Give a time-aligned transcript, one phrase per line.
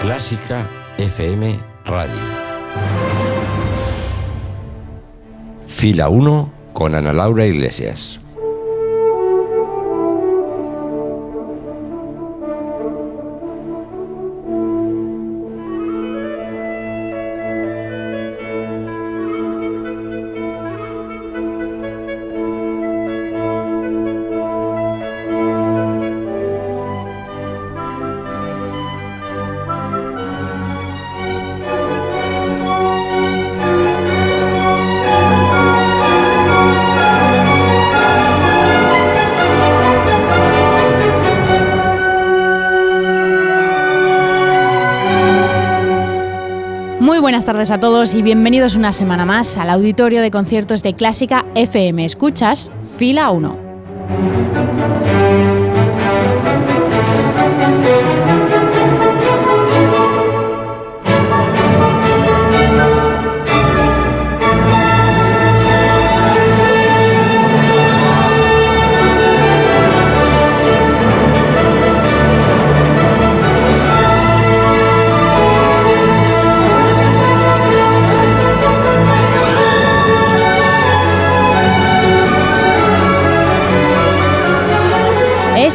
[0.00, 0.66] Clásica
[0.96, 2.14] FM Radio.
[5.66, 8.18] Fila 1 con Ana Laura Iglesias.
[47.70, 52.04] A todos y bienvenidos una semana más al auditorio de conciertos de Clásica FM.
[52.04, 54.39] Escuchas Fila 1.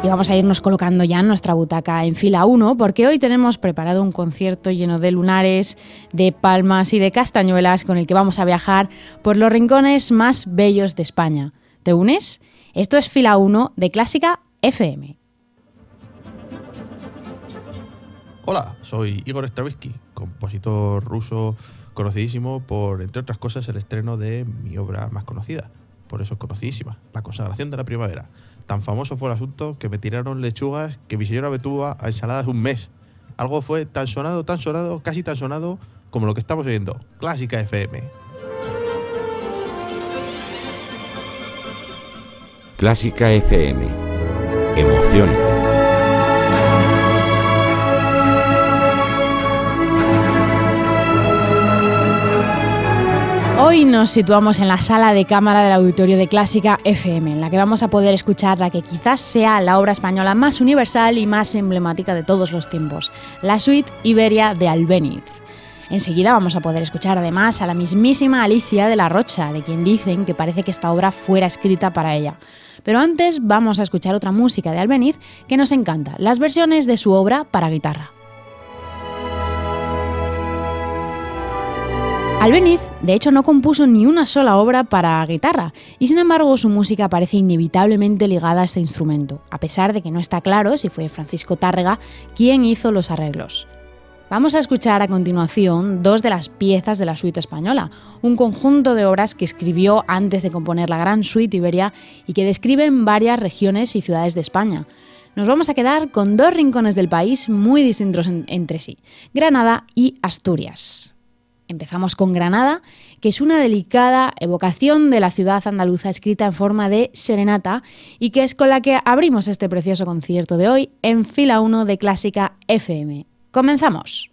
[0.00, 3.58] Y vamos a irnos colocando ya en nuestra butaca en fila 1 porque hoy tenemos
[3.58, 5.76] preparado un concierto lleno de lunares,
[6.12, 8.90] de palmas y de castañuelas con el que vamos a viajar
[9.22, 11.52] por los rincones más bellos de España.
[11.82, 12.40] ¿Te unes?
[12.74, 15.18] Esto es fila 1 de Clásica FM.
[18.44, 21.56] Hola, soy Igor Stravinsky, compositor ruso
[21.92, 25.72] conocidísimo por, entre otras cosas, el estreno de mi obra más conocida.
[26.06, 28.30] Por eso es conocidísima, La consagración de la primavera
[28.68, 31.96] Tan famoso fue el asunto que me tiraron lechugas que mi señora me tuvo a
[32.02, 32.90] ensaladas un mes.
[33.38, 35.78] Algo fue tan sonado, tan sonado, casi tan sonado
[36.10, 37.00] como lo que estamos oyendo.
[37.18, 38.04] Clásica FM.
[42.76, 43.86] Clásica FM.
[44.76, 45.30] Emoción.
[53.60, 57.50] Hoy nos situamos en la sala de cámara del auditorio de Clásica FM, en la
[57.50, 61.26] que vamos a poder escuchar la que quizás sea la obra española más universal y
[61.26, 63.10] más emblemática de todos los tiempos,
[63.42, 65.24] la suite Iberia de Albéniz.
[65.90, 69.82] Enseguida vamos a poder escuchar además a la mismísima Alicia de la Rocha, de quien
[69.82, 72.36] dicen que parece que esta obra fuera escrita para ella.
[72.84, 75.18] Pero antes vamos a escuchar otra música de Albéniz
[75.48, 78.12] que nos encanta, las versiones de su obra para guitarra.
[82.40, 86.68] Albeniz, de hecho, no compuso ni una sola obra para guitarra, y sin embargo su
[86.68, 90.88] música parece inevitablemente ligada a este instrumento, a pesar de que no está claro si
[90.88, 91.98] fue Francisco Tárrega
[92.36, 93.66] quien hizo los arreglos.
[94.30, 97.90] Vamos a escuchar a continuación dos de las piezas de la suite española,
[98.22, 101.92] un conjunto de obras que escribió antes de componer la gran suite Iberia
[102.24, 104.86] y que describen varias regiones y ciudades de España.
[105.34, 108.98] Nos vamos a quedar con dos rincones del país muy distintos entre sí,
[109.34, 111.17] Granada y Asturias.
[111.68, 112.82] Empezamos con Granada,
[113.20, 117.82] que es una delicada evocación de la ciudad andaluza escrita en forma de serenata
[118.18, 121.84] y que es con la que abrimos este precioso concierto de hoy en fila 1
[121.84, 123.26] de Clásica FM.
[123.50, 124.30] Comenzamos.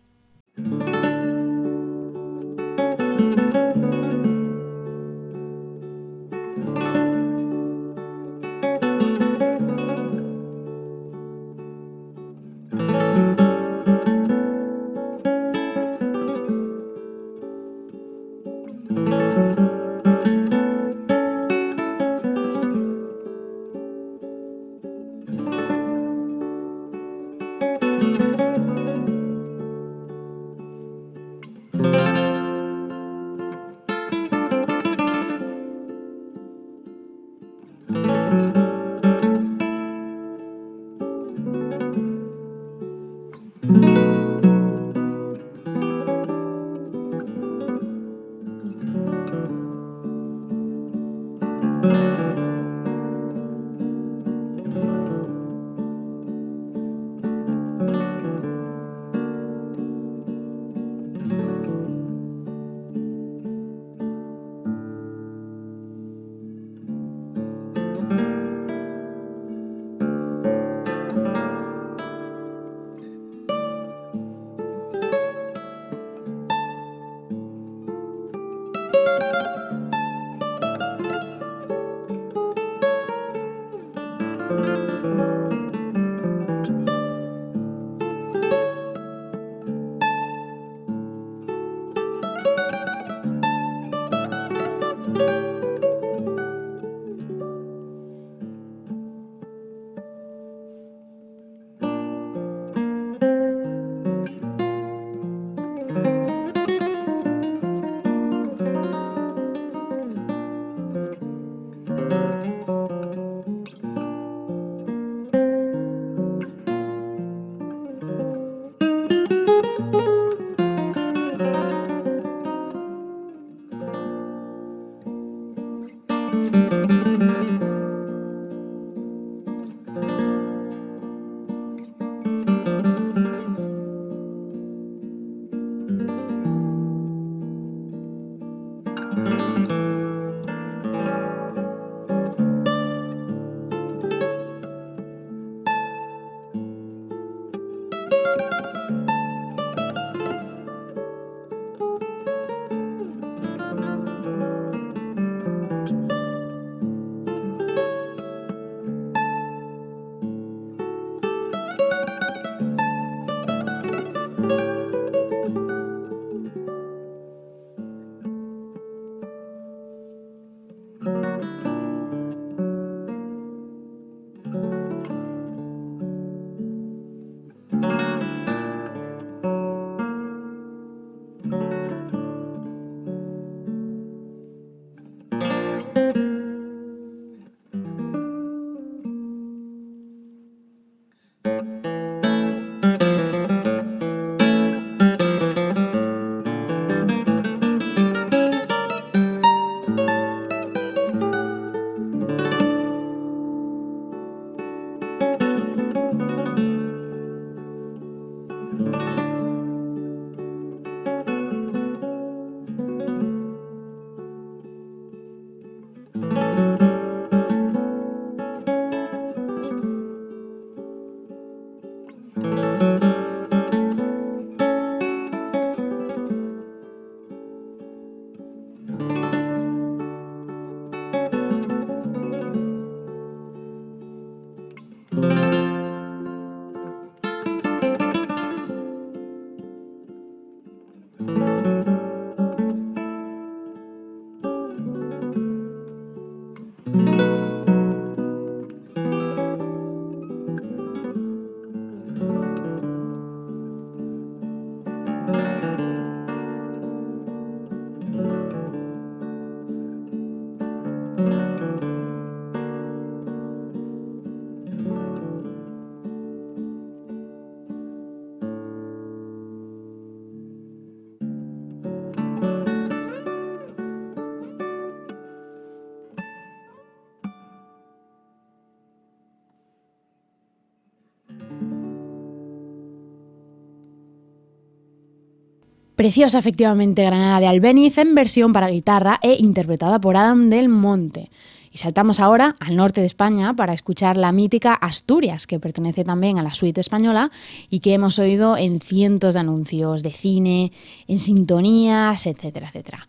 [286.05, 291.31] Preciosa efectivamente Granada de Albeniz en versión para guitarra e interpretada por Adam del Monte.
[291.71, 296.37] Y saltamos ahora al norte de España para escuchar la mítica Asturias, que pertenece también
[296.37, 297.31] a la suite española
[297.71, 300.71] y que hemos oído en cientos de anuncios de cine,
[301.07, 303.07] en sintonías, etcétera, etcétera.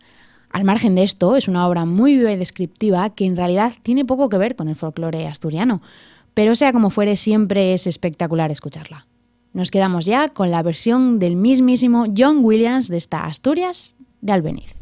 [0.49, 4.05] Al margen de esto, es una obra muy viva y descriptiva que en realidad tiene
[4.05, 5.83] poco que ver con el folclore asturiano,
[6.33, 9.05] pero sea como fuere, siempre es espectacular escucharla.
[9.57, 14.75] Nos quedamos ya con la versión del mismísimo John Williams de esta Asturias de Albeniz.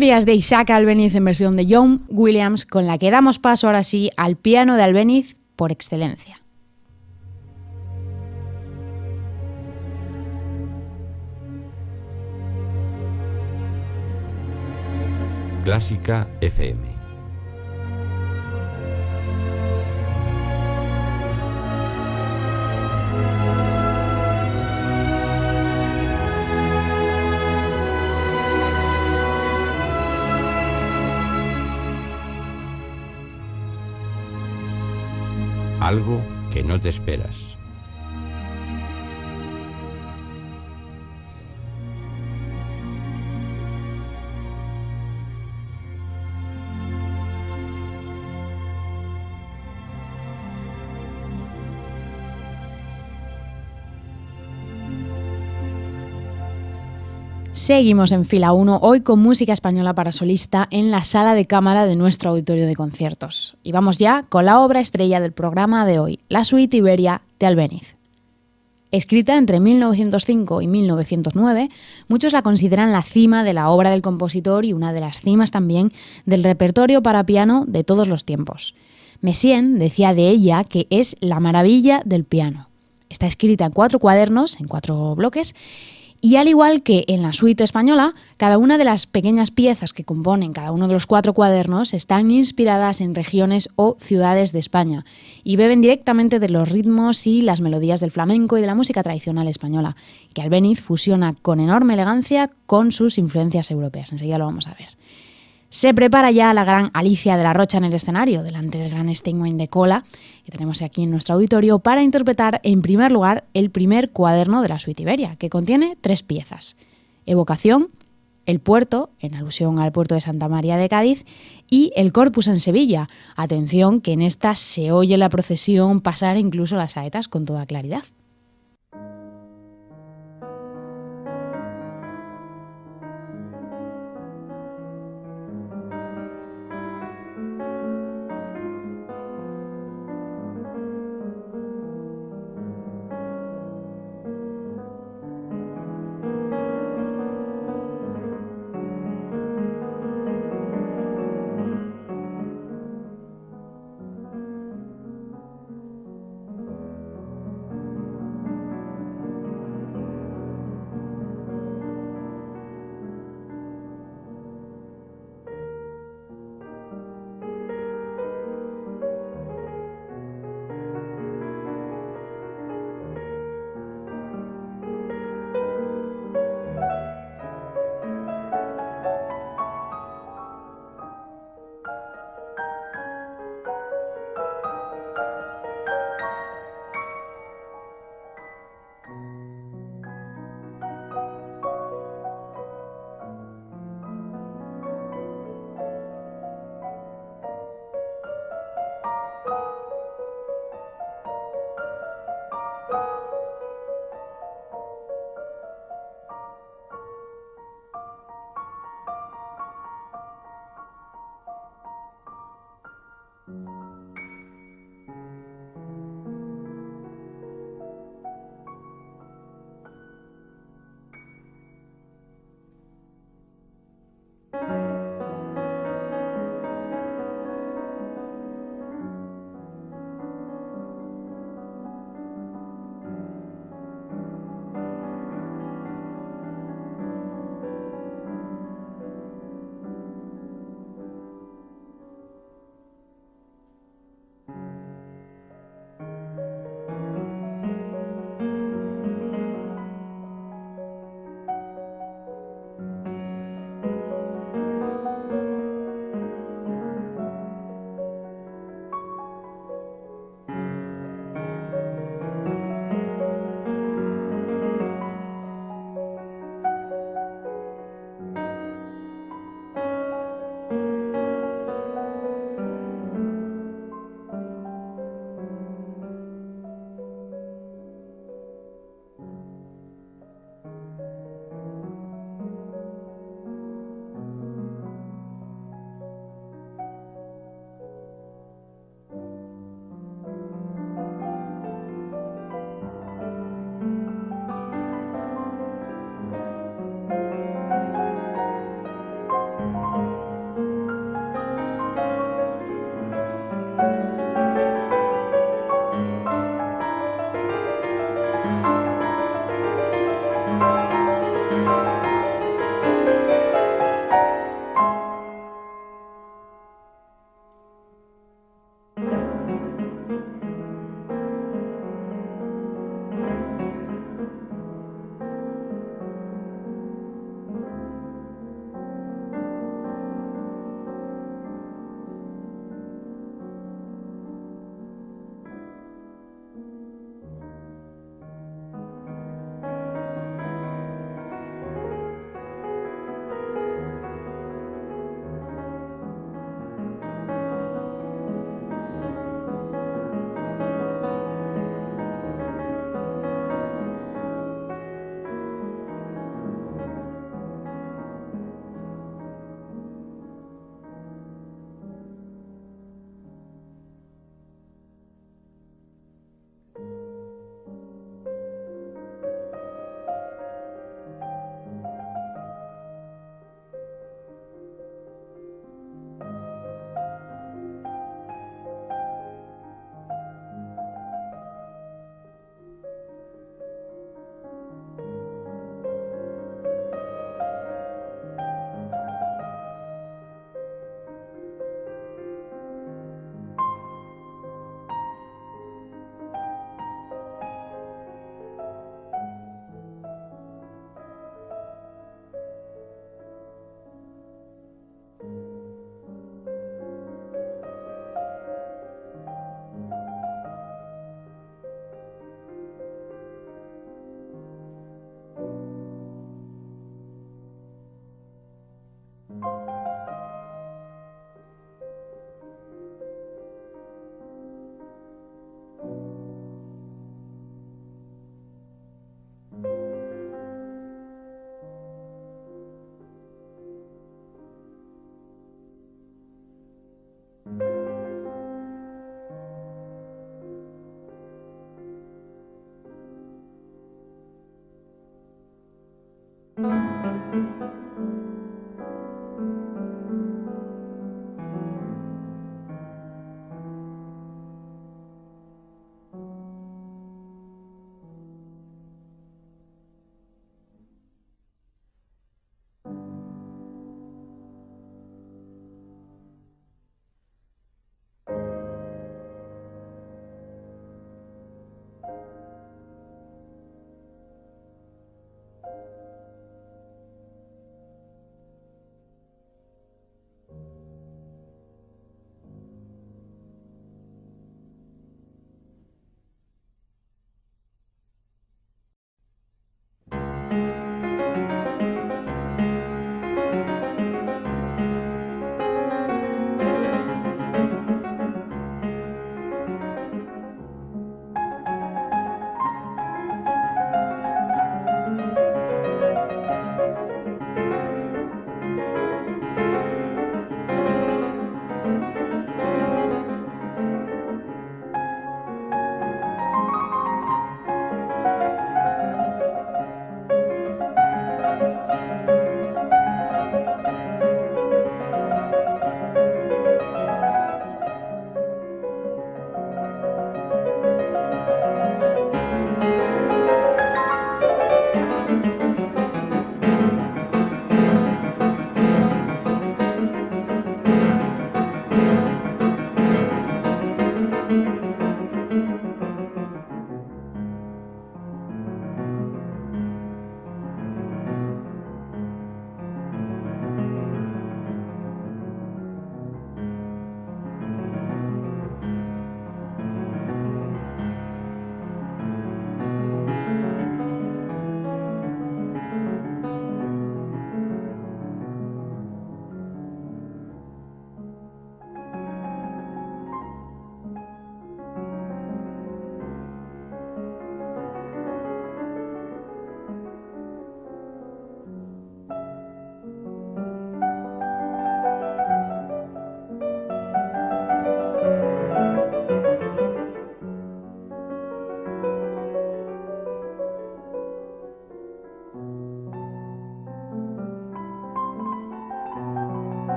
[0.00, 3.82] Asturias de Isaac Albeniz en versión de John Williams, con la que damos paso ahora
[3.82, 6.40] sí al piano de Albeniz por excelencia.
[15.64, 16.99] Clásica FM.
[35.90, 36.20] Algo
[36.52, 37.59] que no te esperas.
[57.70, 61.86] Seguimos en fila 1, hoy con música española para solista en la sala de cámara
[61.86, 63.54] de nuestro auditorio de conciertos.
[63.62, 67.46] Y vamos ya con la obra estrella del programa de hoy, la suite Iberia de
[67.46, 67.96] Albeniz.
[68.90, 71.68] Escrita entre 1905 y 1909,
[72.08, 75.52] muchos la consideran la cima de la obra del compositor y una de las cimas
[75.52, 75.92] también
[76.26, 78.74] del repertorio para piano de todos los tiempos.
[79.20, 82.68] Messien decía de ella que es la maravilla del piano.
[83.08, 85.54] Está escrita en cuatro cuadernos, en cuatro bloques,
[86.20, 90.04] y al igual que en la suite española, cada una de las pequeñas piezas que
[90.04, 95.04] componen cada uno de los cuatro cuadernos están inspiradas en regiones o ciudades de España
[95.44, 99.02] y beben directamente de los ritmos y las melodías del flamenco y de la música
[99.02, 99.96] tradicional española,
[100.34, 104.12] que Albeniz fusiona con enorme elegancia con sus influencias europeas.
[104.12, 104.88] Enseguida lo vamos a ver.
[105.70, 109.14] Se prepara ya la gran Alicia de la Rocha en el escenario, delante del gran
[109.14, 110.04] Steinway de cola,
[110.50, 114.78] tenemos aquí en nuestro auditorio, para interpretar en primer lugar el primer cuaderno de la
[114.78, 116.76] suite Iberia, que contiene tres piezas.
[117.26, 117.88] Evocación,
[118.46, 121.24] el puerto, en alusión al puerto de Santa María de Cádiz,
[121.68, 123.06] y el Corpus en Sevilla.
[123.36, 128.02] Atención, que en esta se oye la procesión pasar incluso las saetas con toda claridad.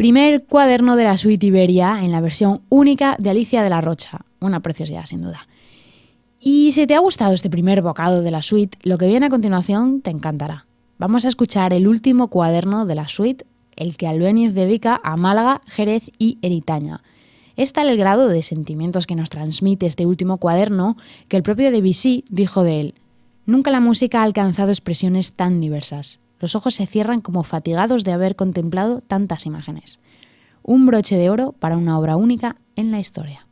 [0.00, 4.22] Primer cuaderno de la suite Iberia en la versión única de Alicia de la Rocha.
[4.40, 5.46] Una preciosidad, sin duda.
[6.40, 9.28] Y si te ha gustado este primer bocado de la suite, lo que viene a
[9.28, 10.64] continuación te encantará.
[10.96, 13.44] Vamos a escuchar el último cuaderno de la suite,
[13.76, 17.02] el que Albéniz dedica a Málaga, Jerez y Eritaña.
[17.56, 20.96] Es tal el grado de sentimientos que nos transmite este último cuaderno
[21.28, 22.94] que el propio Debussy dijo de él:
[23.44, 26.20] Nunca la música ha alcanzado expresiones tan diversas.
[26.40, 30.00] Los ojos se cierran como fatigados de haber contemplado tantas imágenes.
[30.62, 33.46] Un broche de oro para una obra única en la historia.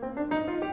[0.00, 0.67] Música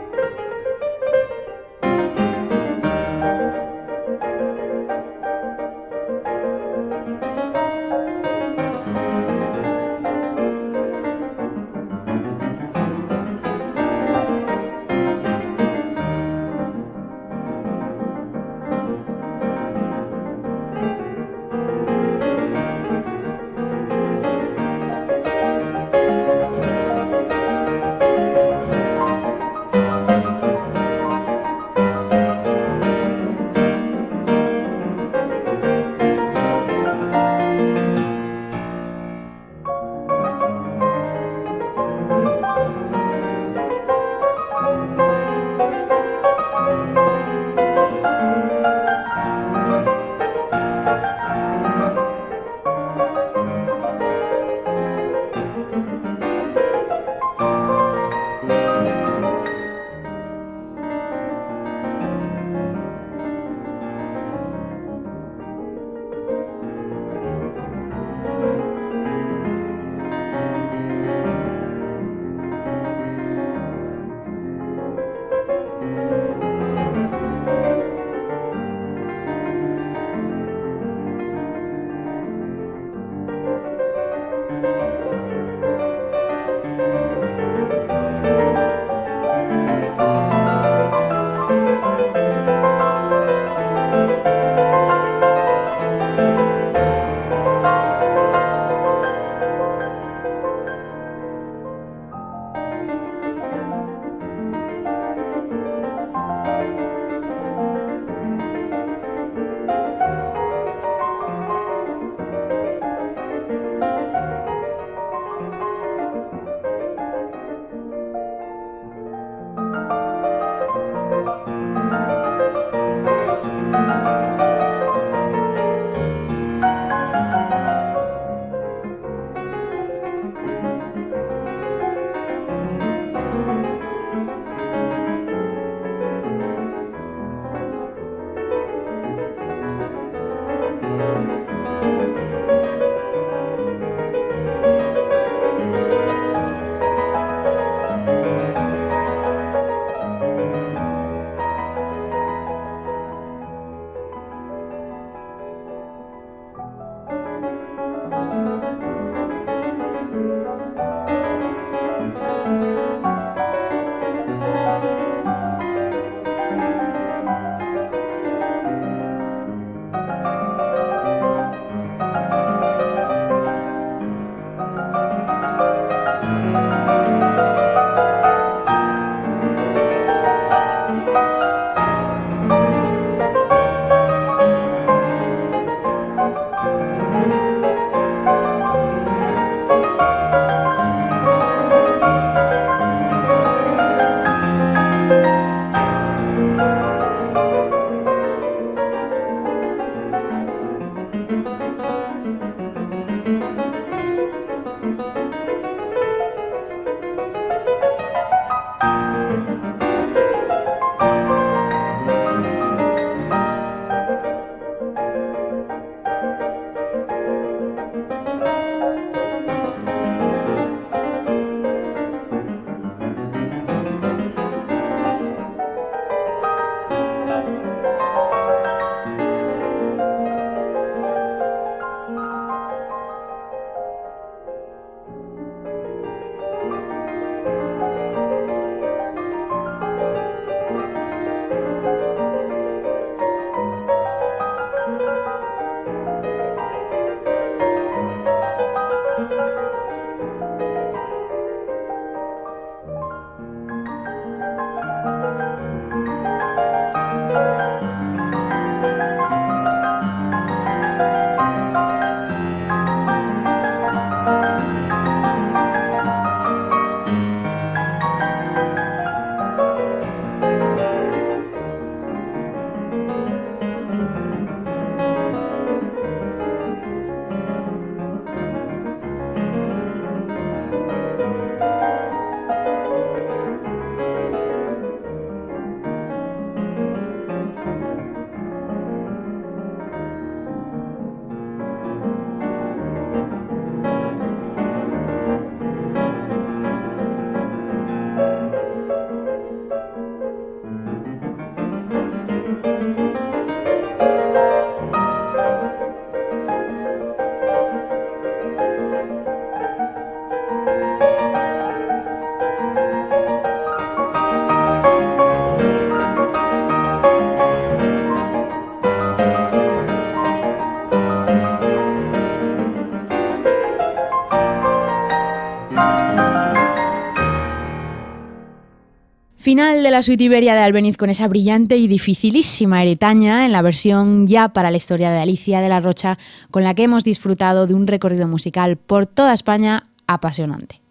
[329.56, 333.62] Final de la suite Iberia de Albeniz con esa brillante y dificilísima eretaña en la
[333.62, 336.18] versión ya para la historia de Alicia de la Rocha,
[336.51, 340.82] con la que hemos disfrutado de un recorrido musical por toda España apasionante.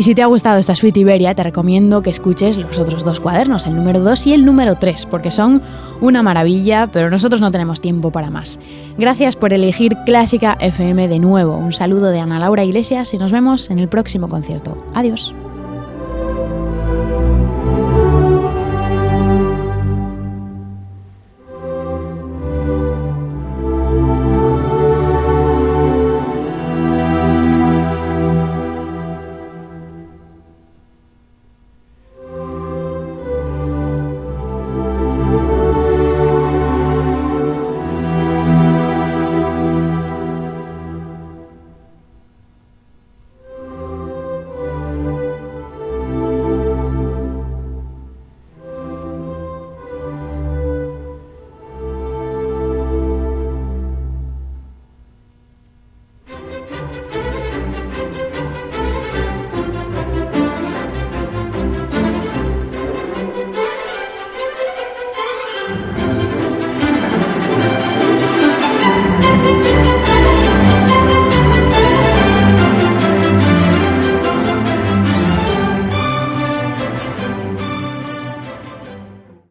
[0.00, 3.20] Y si te ha gustado esta suite Iberia, te recomiendo que escuches los otros dos
[3.20, 5.60] cuadernos, el número 2 y el número 3, porque son
[6.00, 8.58] una maravilla, pero nosotros no tenemos tiempo para más.
[8.96, 11.54] Gracias por elegir Clásica FM de nuevo.
[11.54, 14.82] Un saludo de Ana Laura Iglesias y nos vemos en el próximo concierto.
[14.94, 15.34] Adiós.